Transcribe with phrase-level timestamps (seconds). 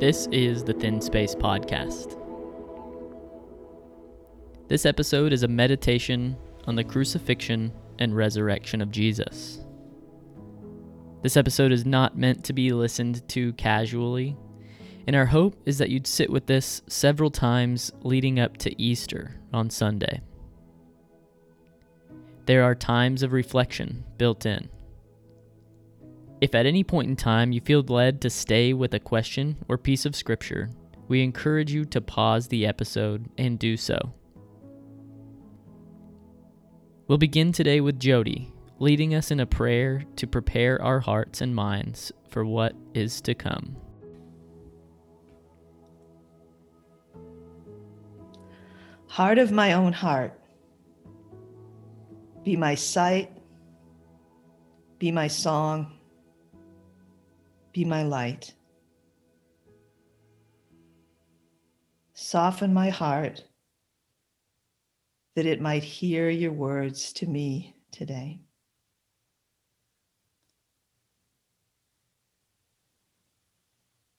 [0.00, 2.18] This is the Thin Space Podcast.
[4.66, 6.36] This episode is a meditation
[6.66, 9.64] on the crucifixion and resurrection of Jesus.
[11.22, 14.36] This episode is not meant to be listened to casually,
[15.06, 19.36] and our hope is that you'd sit with this several times leading up to Easter
[19.52, 20.20] on Sunday.
[22.46, 24.68] There are times of reflection built in.
[26.40, 29.78] If at any point in time you feel led to stay with a question or
[29.78, 30.68] piece of scripture,
[31.08, 34.12] we encourage you to pause the episode and do so.
[37.06, 41.54] We'll begin today with Jody, leading us in a prayer to prepare our hearts and
[41.54, 43.76] minds for what is to come.
[49.06, 50.36] Heart of my own heart,
[52.42, 53.30] be my sight,
[54.98, 55.93] be my song
[57.74, 58.54] be my light.
[62.14, 63.42] Soften my heart
[65.34, 68.40] that it might hear your words to me today.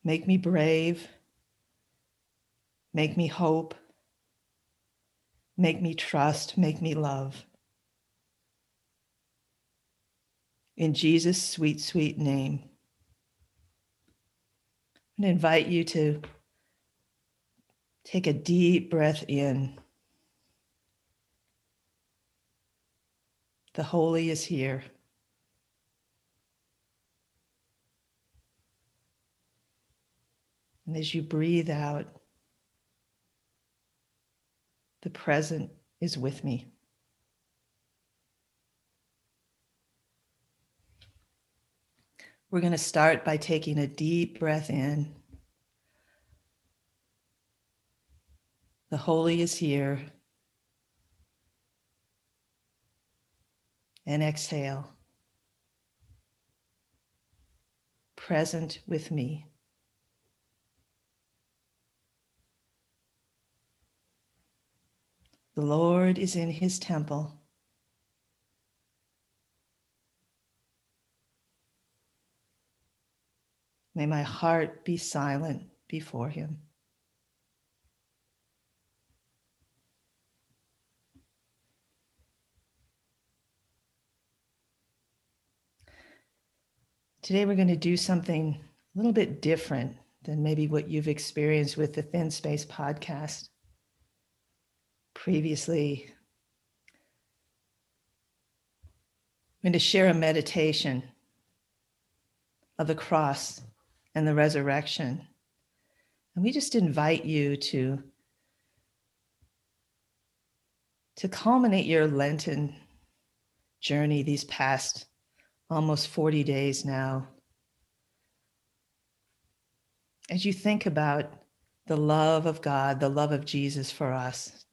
[0.04, 1.08] Make me brave.
[2.94, 3.74] Make me hope.
[5.58, 6.58] Make me trust.
[6.58, 7.46] Make me love.
[10.76, 12.75] In Jesus' sweet, sweet name.
[15.18, 16.22] I'm going to invite you to
[18.04, 19.80] take a deep breath in.
[23.76, 24.84] The Holy is here.
[30.86, 32.08] And as you breathe out,
[35.02, 35.72] the present
[36.02, 36.68] is with me.
[42.52, 45.14] We're going to start by taking a deep breath in.
[48.92, 50.00] The Holy is here.
[54.06, 54.94] And exhale.
[58.16, 59.48] Present with me.
[65.56, 67.42] The Lord is in his temple.
[73.96, 76.58] May my heart be silent before him.
[87.22, 91.78] Today, we're going to do something a little bit different than maybe what you've experienced
[91.78, 93.50] with the Thin Space podcast.
[95.16, 96.14] Previously,
[99.64, 101.02] I'm going to share a meditation
[102.78, 103.62] of the cross
[104.16, 105.22] and the resurrection.
[106.36, 108.02] And we just invite you to,
[111.18, 112.76] to culminate your Lenten
[113.82, 115.06] journey these past
[115.70, 117.28] almost 40 days now.
[120.30, 121.32] As you think about
[121.86, 124.66] the love of God, the love of Jesus for us,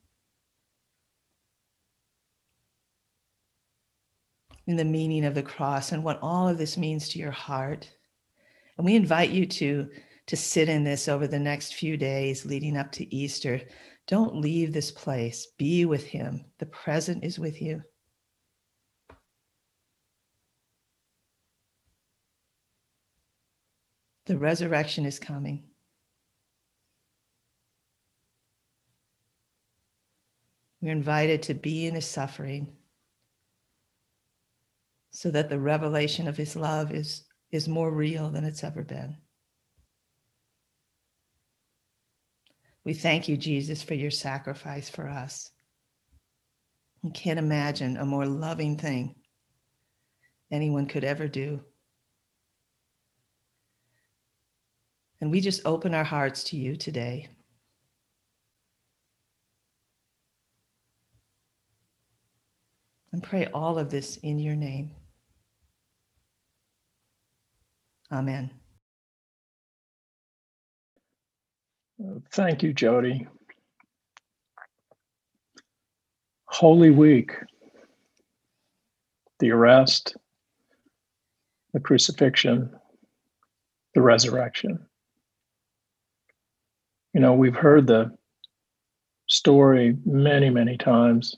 [4.67, 7.91] in the meaning of the cross and what all of this means to your heart.
[8.83, 9.89] And we invite you to,
[10.27, 13.61] to sit in this over the next few days leading up to Easter.
[14.09, 15.47] Don't leave this place.
[15.57, 16.47] Be with Him.
[16.59, 17.85] The present is with you.
[24.27, 25.63] The resurrection is coming.
[30.81, 32.73] We're invited to be in his suffering
[35.13, 39.19] so that the revelation of his love is is more real than it's ever been.
[42.85, 45.51] We thank you, Jesus, for your sacrifice for us.
[47.03, 49.15] We can't imagine a more loving thing
[50.51, 51.61] anyone could ever do.
[55.21, 57.29] And we just open our hearts to you today.
[63.13, 64.93] And pray all of this in your name.
[68.13, 68.51] Amen.
[72.31, 73.27] Thank you, Jody.
[76.47, 77.33] Holy Week,
[79.39, 80.17] the arrest,
[81.73, 82.71] the crucifixion,
[83.95, 84.79] the resurrection.
[87.15, 88.13] You know, we've heard the
[89.27, 91.37] story many, many times.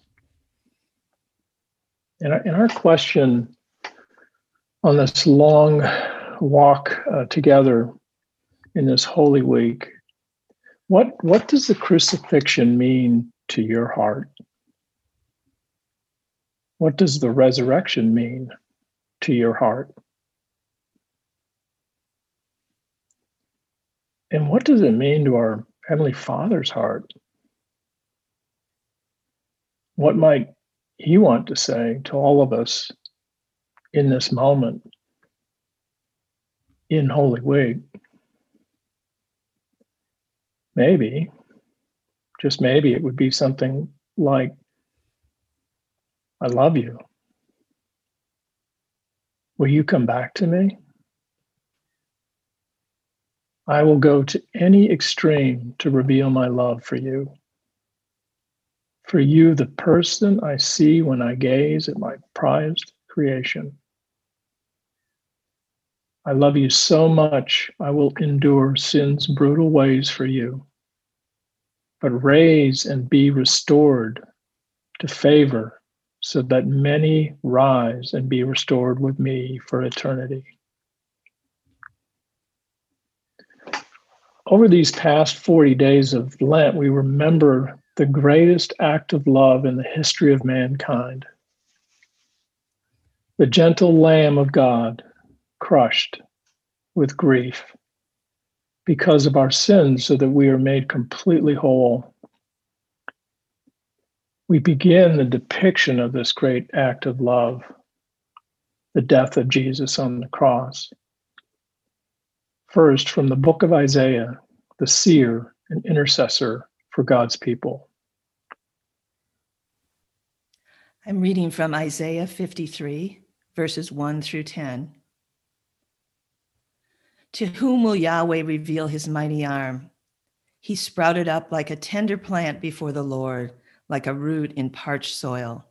[2.21, 3.55] And our, question
[4.83, 5.83] on this long
[6.41, 7.93] walk uh, together
[8.75, 9.89] in this Holy Week,
[10.89, 14.29] what, what does the crucifixion mean to your heart?
[16.79, 18.51] What does the resurrection mean
[19.23, 19.95] to your heart?
[24.31, 27.13] And what does it mean to our Heavenly Father's heart?
[29.95, 30.49] What might
[30.97, 32.91] He want to say to all of us
[33.93, 34.83] in this moment
[36.91, 37.79] in Holy Week?
[40.77, 41.31] Maybe,
[42.41, 44.53] just maybe, it would be something like,
[46.41, 46.99] I love you.
[49.57, 50.79] Will you come back to me?
[53.67, 57.33] I will go to any extreme to reveal my love for you.
[59.05, 63.79] For you, the person I see when I gaze at my prized creation.
[66.27, 70.65] I love you so much, I will endure sin's brutal ways for you,
[72.01, 74.25] but raise and be restored
[75.01, 75.83] to favor
[76.21, 80.45] so that many rise and be restored with me for eternity.
[84.47, 89.77] Over these past 40 days of Lent, we remember the greatest act of love in
[89.77, 91.27] the history of mankind.
[93.37, 95.03] The gentle Lamb of God,
[95.65, 96.21] crushed
[96.95, 97.65] with grief
[98.87, 102.15] because of our sins, so that we are made completely whole
[104.49, 107.63] we begin the depiction of this great act of love,
[108.95, 110.91] the death of Jesus on the cross.
[112.69, 114.39] First, from the book of Isaiah,
[114.79, 117.89] the seer and intercessor for God's people.
[121.07, 123.21] I'm reading from Isaiah 53,
[123.57, 124.95] verses 1 through 10.
[127.35, 129.91] To whom will Yahweh reveal his mighty arm?
[130.61, 133.53] He sprouted up like a tender plant before the Lord
[133.89, 135.65] like a root in parched soil.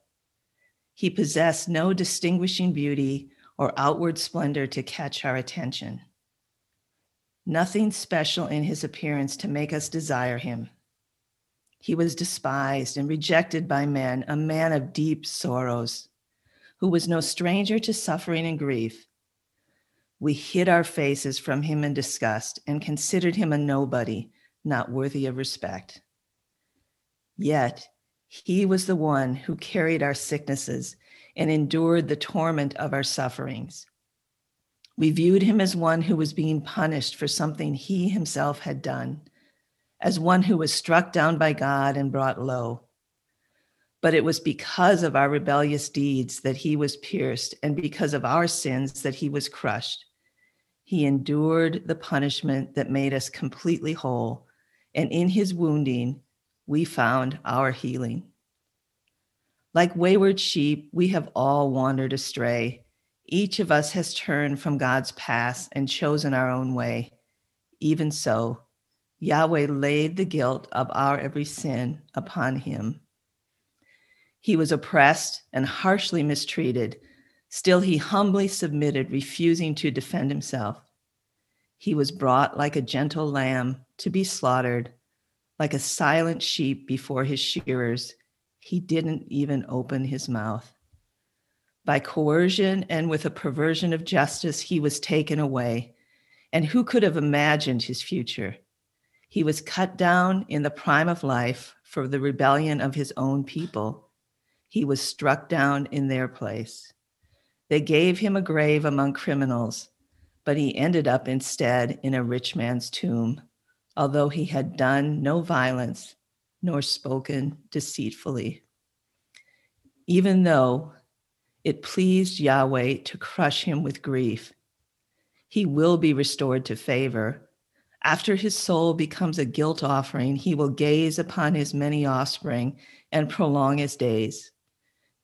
[0.93, 6.01] He possessed no distinguishing beauty or outward splendor to catch our attention.
[7.45, 10.69] Nothing special in his appearance to make us desire him.
[11.79, 16.09] He was despised and rejected by men, a man of deep sorrows,
[16.79, 19.07] who was no stranger to suffering and grief.
[20.23, 24.29] We hid our faces from him in disgust and considered him a nobody,
[24.63, 25.99] not worthy of respect.
[27.37, 27.85] Yet
[28.29, 30.95] he was the one who carried our sicknesses
[31.35, 33.85] and endured the torment of our sufferings.
[34.95, 39.19] We viewed him as one who was being punished for something he himself had done,
[39.99, 42.85] as one who was struck down by God and brought low.
[44.01, 48.23] But it was because of our rebellious deeds that he was pierced, and because of
[48.23, 50.05] our sins that he was crushed.
[50.83, 54.47] He endured the punishment that made us completely whole,
[54.93, 56.21] and in his wounding,
[56.67, 58.23] we found our healing.
[59.73, 62.85] Like wayward sheep, we have all wandered astray.
[63.25, 67.13] Each of us has turned from God's path and chosen our own way.
[67.79, 68.61] Even so,
[69.19, 72.99] Yahweh laid the guilt of our every sin upon him.
[74.41, 76.99] He was oppressed and harshly mistreated.
[77.55, 80.81] Still, he humbly submitted, refusing to defend himself.
[81.77, 84.91] He was brought like a gentle lamb to be slaughtered
[85.59, 88.15] like a silent sheep before his shearers,
[88.57, 90.73] he didn't even open his mouth.
[91.85, 95.93] By coercion and with a perversion of justice, he was taken away.
[96.53, 98.57] And who could have imagined his future?
[99.29, 103.43] He was cut down in the prime of life for the rebellion of his own
[103.43, 104.09] people.
[104.69, 106.91] He was struck down in their place.
[107.69, 109.89] They gave him a grave among criminals,
[110.45, 113.41] but he ended up instead in a rich man's tomb
[113.95, 116.15] although he had done no violence
[116.61, 118.63] nor spoken deceitfully.
[120.07, 120.93] Even though
[121.63, 124.51] it pleased Yahweh to crush him with grief,
[125.49, 127.49] he will be restored to favor.
[128.03, 132.79] After his soul becomes a guilt offering, he will gaze upon his many offspring
[133.11, 134.51] and prolong his days.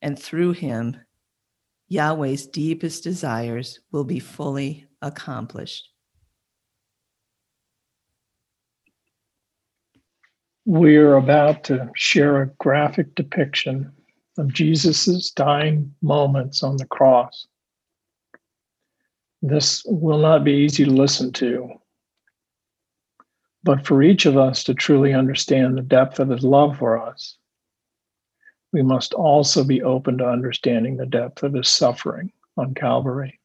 [0.01, 0.97] And through him,
[1.89, 5.89] Yahweh's deepest desires will be fully accomplished.
[10.65, 13.91] We are about to share a graphic depiction
[14.37, 17.47] of Jesus' dying moments on the cross.
[19.41, 21.69] This will not be easy to listen to,
[23.63, 27.38] but for each of us to truly understand the depth of his love for us,
[28.71, 33.39] we must also be open to understanding the depth of his suffering on Calvary.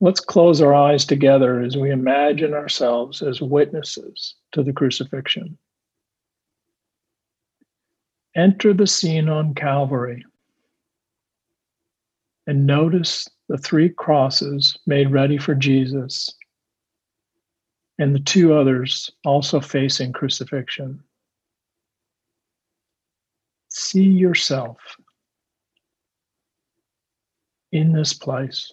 [0.00, 5.58] Let's close our eyes together as we imagine ourselves as witnesses to the crucifixion.
[8.36, 10.24] Enter the scene on Calvary
[12.46, 16.34] and notice the three crosses made ready for Jesus
[17.98, 21.02] and the two others also facing crucifixion.
[23.76, 24.78] See yourself
[27.72, 28.72] in this place.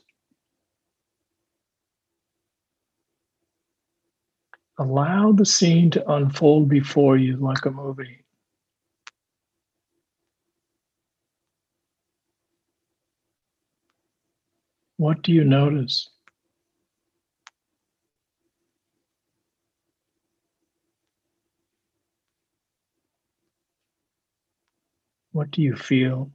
[4.77, 8.23] Allow the scene to unfold before you like a movie.
[14.97, 16.07] What do you notice?
[25.31, 26.31] What do you feel?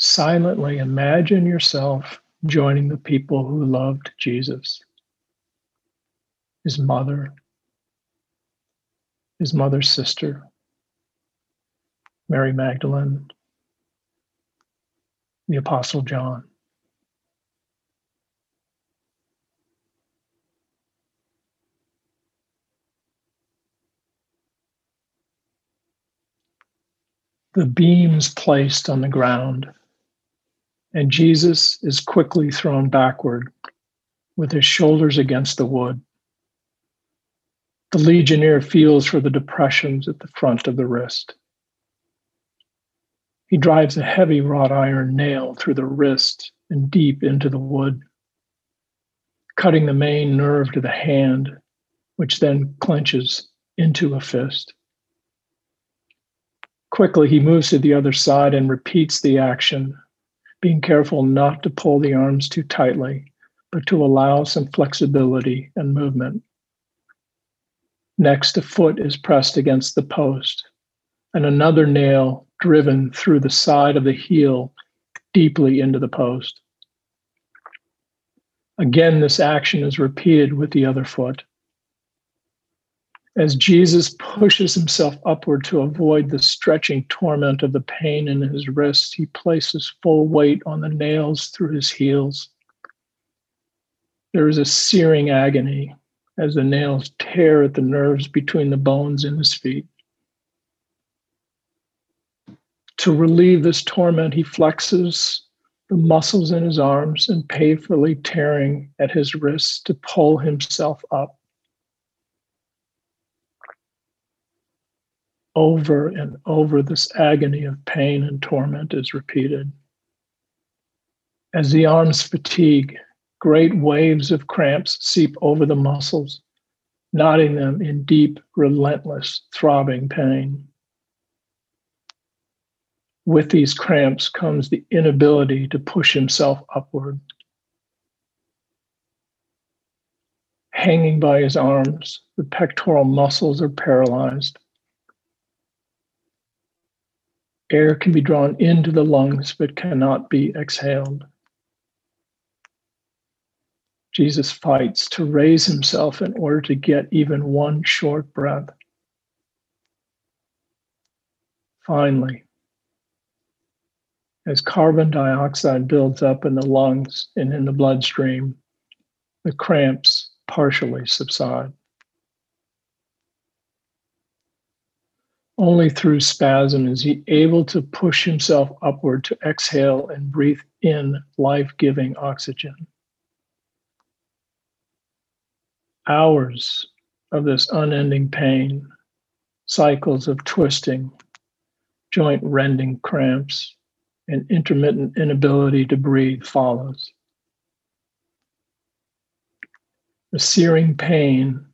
[0.00, 4.80] silently imagine yourself joining the people who loved Jesus,
[6.64, 7.34] his mother,
[9.38, 10.42] his mother's sister,
[12.30, 13.30] Mary Magdalene,
[15.50, 16.44] the Apostle John.
[27.54, 29.68] The beams placed on the ground
[30.92, 33.52] and Jesus is quickly thrown backward
[34.36, 36.00] with his shoulders against the wood.
[37.92, 41.34] The legionnaire feels for the depressions at the front of the wrist.
[43.50, 48.00] He drives a heavy wrought iron nail through the wrist and deep into the wood,
[49.56, 51.50] cutting the main nerve to the hand,
[52.14, 54.72] which then clenches into a fist.
[56.90, 59.98] Quickly, he moves to the other side and repeats the action
[60.60, 63.32] being careful not to pull the arms too tightly,
[63.72, 66.42] but to allow some flexibility and movement.
[68.16, 70.68] Next, a foot is pressed against the post,
[71.34, 74.72] and another nail driven through the side of the heel
[75.32, 76.60] deeply into the post.
[78.78, 81.44] Again, this action is repeated with the other foot.
[83.36, 88.68] As Jesus pushes himself upward to avoid the stretching torment of the pain in his
[88.68, 92.48] wrists, he places full weight on the nails through his heels.
[94.32, 95.94] There is a searing agony
[96.38, 99.86] as the nails tear at the nerves between the bones in his feet.
[103.00, 105.40] To relieve this torment, he flexes
[105.88, 111.36] the muscles in his arms and painfully tearing at his wrists to pull himself up.
[115.56, 119.70] over and over this agony of pain and torment is repeated.
[121.54, 122.96] As the arms fatigue,
[123.40, 126.40] great waves of cramps seep over the muscles,
[127.12, 130.69] knotting them in deep, relentless, throbbing pain.
[133.30, 137.20] With these cramps comes the inability to push himself upward.
[140.72, 144.58] Hanging by his arms, the pectoral muscles are paralyzed
[147.70, 151.24] Air can be drawn into the lungs but cannot be exhaled.
[154.10, 158.70] Jesus fights to raise himself in order to get even one short breath.
[161.86, 162.42] Finally,
[164.50, 168.56] as carbon dioxide builds up in the lungs and in the bloodstream,
[169.44, 171.72] the cramps partially subside.
[175.56, 181.22] Only through spasm is he able to push himself upward to exhale and breathe in
[181.38, 182.74] life giving oxygen.
[186.08, 186.88] Hours
[187.30, 188.88] of this unending pain,
[189.66, 191.12] cycles of twisting,
[192.10, 193.76] joint rending cramps,
[194.30, 197.12] and intermittent inability to breathe follows.
[200.32, 201.66] The searing pain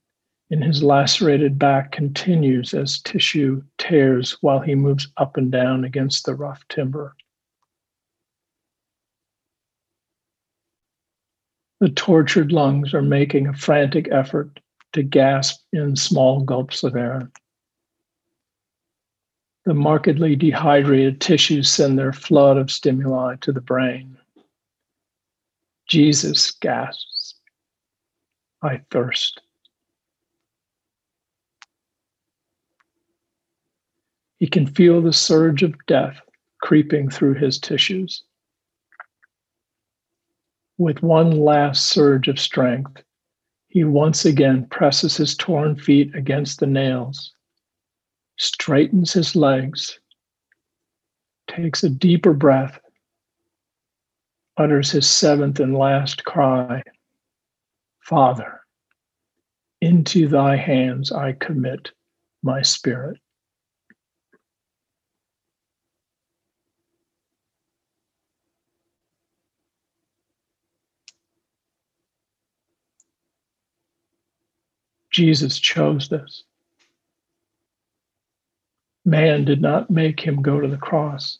[0.49, 6.25] in his lacerated back continues as tissue tears while he moves up and down against
[6.25, 7.15] the rough timber.
[11.81, 14.61] The tortured lungs are making a frantic effort
[14.95, 17.31] to gasp in small gulps of air
[19.67, 24.17] the markedly dehydrated tissues send their flood of stimuli to the brain.
[25.89, 27.35] Jesus gasps,
[28.63, 29.41] I thirst.
[34.39, 36.21] He can feel the surge of death
[36.63, 38.23] creeping through his tissues.
[40.79, 43.03] With one last surge of strength,
[43.67, 47.33] he once again presses his torn feet against the nails
[48.37, 49.99] straightens his legs,
[51.49, 52.79] takes a deeper breath,
[54.57, 56.83] utters his seventh and last cry
[58.07, 58.61] Father,
[59.81, 61.91] into thy hands I commit
[62.43, 63.19] my spirit.
[75.11, 76.45] Jesus chose this.
[79.07, 81.39] Man did not make him go to the cross.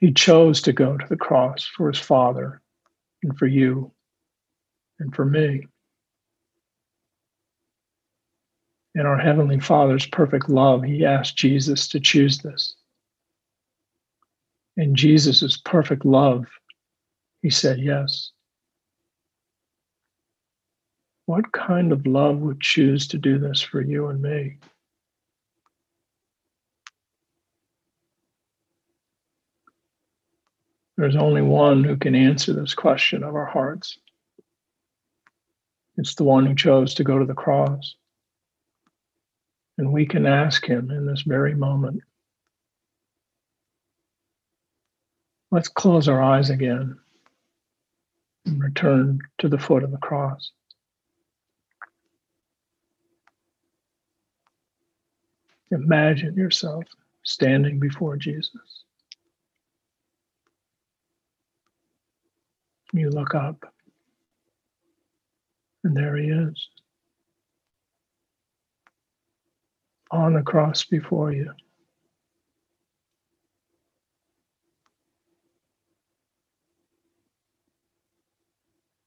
[0.00, 2.60] He chose to go to the cross for his Father
[3.22, 3.92] and for you
[4.98, 5.68] and for me.
[8.96, 12.74] In our Heavenly Father's perfect love, He asked Jesus to choose this.
[14.76, 16.46] In Jesus' perfect love,
[17.40, 18.32] He said yes.
[21.26, 24.58] What kind of love would choose to do this for you and me?
[30.96, 33.98] There's only one who can answer this question of our hearts.
[35.96, 37.96] It's the one who chose to go to the cross.
[39.78, 42.02] And we can ask him in this very moment.
[45.50, 46.98] Let's close our eyes again
[48.46, 50.50] and return to the foot of the cross.
[55.70, 56.84] Imagine yourself
[57.22, 58.81] standing before Jesus.
[62.92, 63.72] You look up,
[65.84, 66.68] and there he is
[70.10, 71.52] on the cross before you.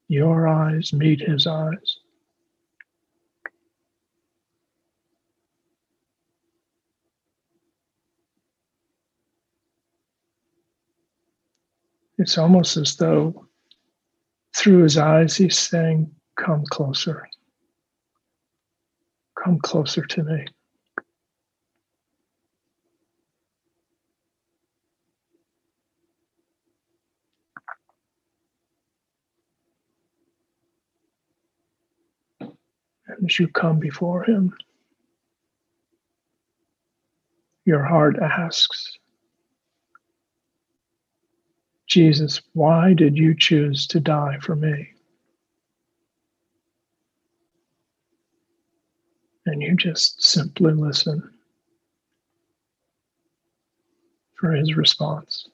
[0.08, 1.98] Your eyes meet his eyes.
[12.18, 13.45] It's almost as though
[14.56, 17.28] through his eyes he's saying, Come closer.
[19.44, 20.46] Come closer to me.
[33.08, 34.54] And as you come before him,
[37.66, 38.98] your heart asks,
[41.96, 44.90] Jesus, why did you choose to die for me?
[49.46, 51.24] And you just simply listen
[54.38, 55.48] for his response.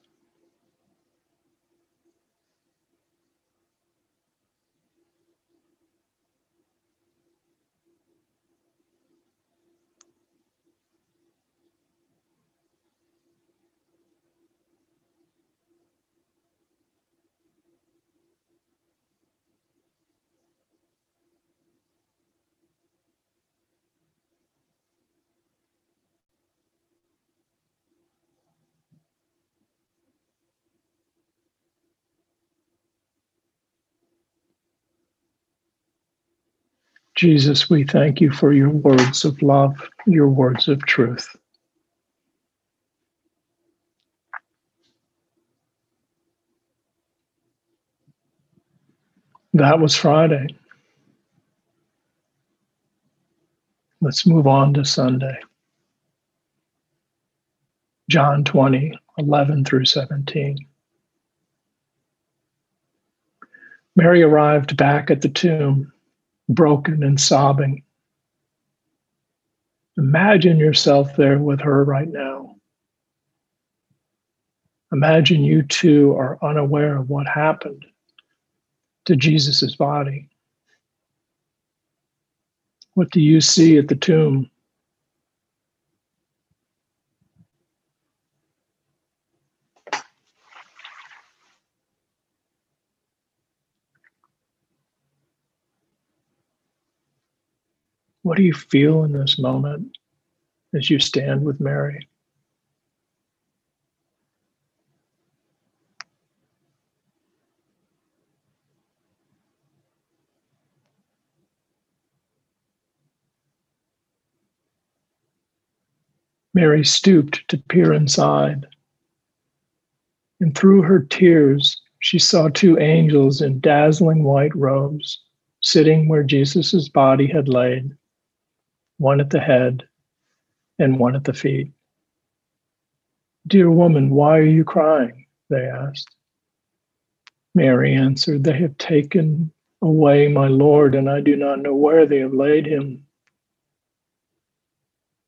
[37.22, 41.36] Jesus, we thank you for your words of love, your words of truth.
[49.52, 50.48] That was Friday.
[54.00, 55.38] Let's move on to Sunday.
[58.10, 60.58] John 20, 11 through 17.
[63.94, 65.91] Mary arrived back at the tomb
[66.54, 67.82] broken and sobbing.
[69.98, 72.56] Imagine yourself there with her right now.
[74.92, 77.86] Imagine you too are unaware of what happened
[79.06, 80.28] to Jesus' body.
[82.94, 84.50] What do you see at the tomb?
[98.32, 99.98] What do you feel in this moment
[100.74, 102.08] as you stand with Mary?
[116.54, 118.64] Mary stooped to peer inside.
[120.40, 125.20] And through her tears, she saw two angels in dazzling white robes
[125.60, 127.94] sitting where Jesus' body had laid,
[129.02, 129.82] one at the head
[130.78, 131.72] and one at the feet.
[133.48, 135.26] Dear woman, why are you crying?
[135.50, 136.14] They asked.
[137.54, 142.20] Mary answered, They have taken away my Lord, and I do not know where they
[142.20, 143.04] have laid him.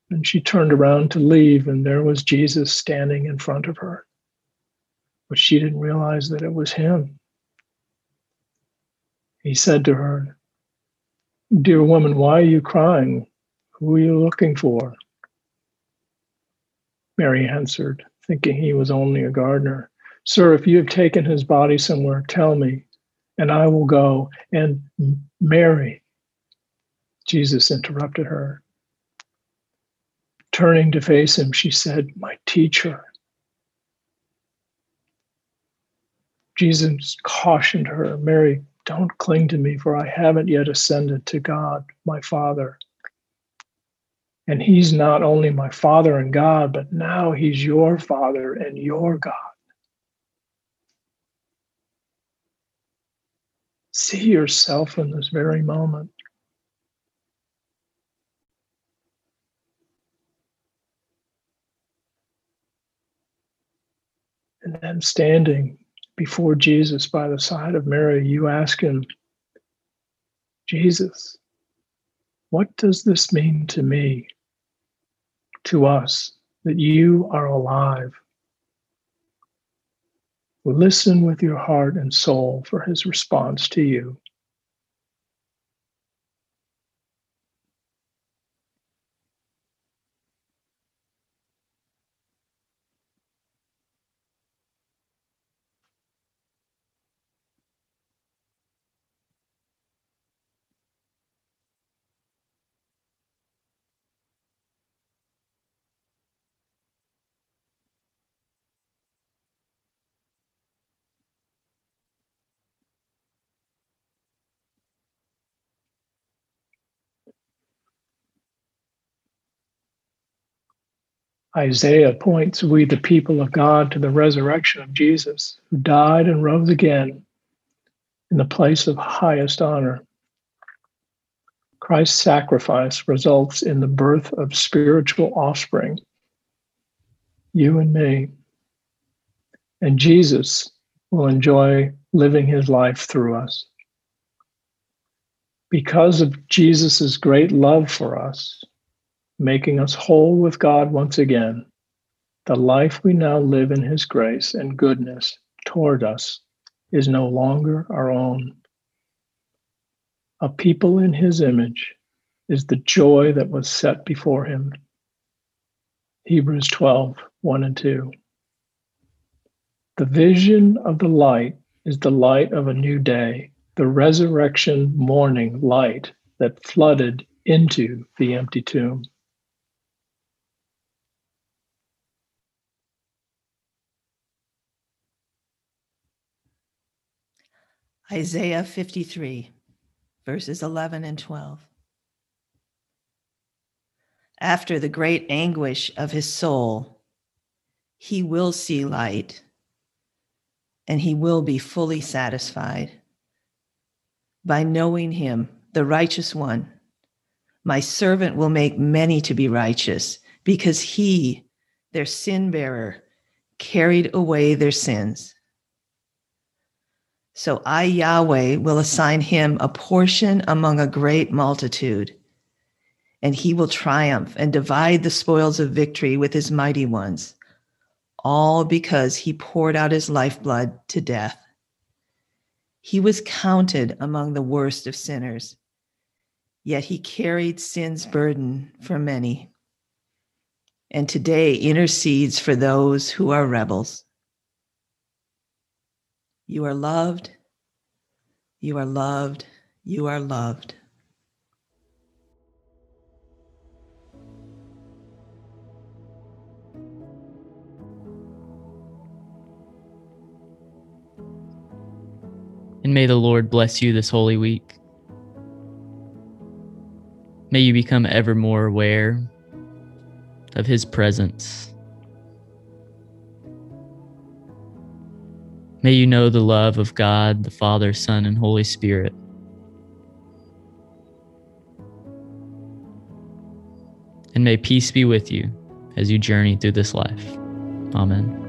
[0.09, 4.05] And she turned around to leave, and there was Jesus standing in front of her.
[5.27, 7.19] But she didn't realize that it was him.
[9.43, 10.37] He said to her,
[11.61, 13.27] Dear woman, why are you crying?
[13.79, 14.95] Who are you looking for?
[17.17, 19.89] Mary answered, thinking he was only a gardener.
[20.23, 22.83] Sir, if you have taken his body somewhere, tell me,
[23.37, 24.29] and I will go.
[24.51, 24.83] And
[25.39, 26.01] Mary,
[27.27, 28.61] Jesus interrupted her.
[30.51, 33.03] Turning to face him, she said, My teacher.
[36.57, 41.83] Jesus cautioned her, Mary, don't cling to me, for I haven't yet ascended to God,
[42.05, 42.79] my Father.
[44.47, 49.17] And He's not only my Father and God, but now He's your Father and your
[49.17, 49.33] God.
[53.91, 56.11] See yourself in this very moment.
[64.63, 65.77] And then standing
[66.17, 69.05] before Jesus by the side of Mary, you ask him,
[70.67, 71.37] Jesus,
[72.49, 74.27] what does this mean to me,
[75.65, 76.31] to us,
[76.63, 78.13] that you are alive?
[80.63, 84.17] Listen with your heart and soul for his response to you.
[121.57, 126.43] Isaiah points we, the people of God, to the resurrection of Jesus, who died and
[126.43, 127.25] rose again
[128.29, 130.03] in the place of highest honor.
[131.79, 135.99] Christ's sacrifice results in the birth of spiritual offspring,
[137.53, 138.29] you and me.
[139.81, 140.69] And Jesus
[141.11, 143.65] will enjoy living his life through us.
[145.69, 148.63] Because of Jesus' great love for us,
[149.39, 151.65] making us whole with God once again,
[152.45, 156.39] the life we now live in His grace and goodness toward us
[156.91, 158.55] is no longer our own.
[160.41, 161.93] A people in His image
[162.47, 164.73] is the joy that was set before Him.
[166.25, 168.11] Hebrews 12, 1 and 2.
[169.97, 175.61] The vision of the light is the light of a new day, the resurrection morning
[175.61, 179.03] light that flooded into the empty tomb.
[188.11, 189.51] Isaiah 53,
[190.25, 191.59] verses 11 and 12.
[194.39, 197.01] After the great anguish of his soul,
[197.97, 199.43] he will see light
[200.87, 202.91] and he will be fully satisfied.
[204.43, 206.71] By knowing him, the righteous one,
[207.63, 211.47] my servant will make many to be righteous because he,
[211.91, 213.03] their sin bearer,
[213.57, 215.34] carried away their sins.
[217.37, 222.15] So I, Yahweh, will assign him a portion among a great multitude,
[223.21, 227.35] and he will triumph and divide the spoils of victory with his mighty ones,
[228.23, 231.37] all because he poured out his lifeblood to death.
[232.79, 235.57] He was counted among the worst of sinners,
[236.63, 239.51] yet he carried sin's burden for many,
[240.89, 244.04] and today intercedes for those who are rebels.
[246.47, 247.31] You are loved.
[248.59, 249.45] You are loved.
[249.83, 250.75] You are loved.
[262.83, 264.75] And may the Lord bless you this holy week.
[267.49, 269.27] May you become ever more aware
[270.55, 271.74] of His presence.
[275.85, 279.13] May you know the love of God, the Father, Son, and Holy Spirit.
[284.33, 285.51] And may peace be with you
[285.95, 287.37] as you journey through this life.
[287.93, 288.44] Amen.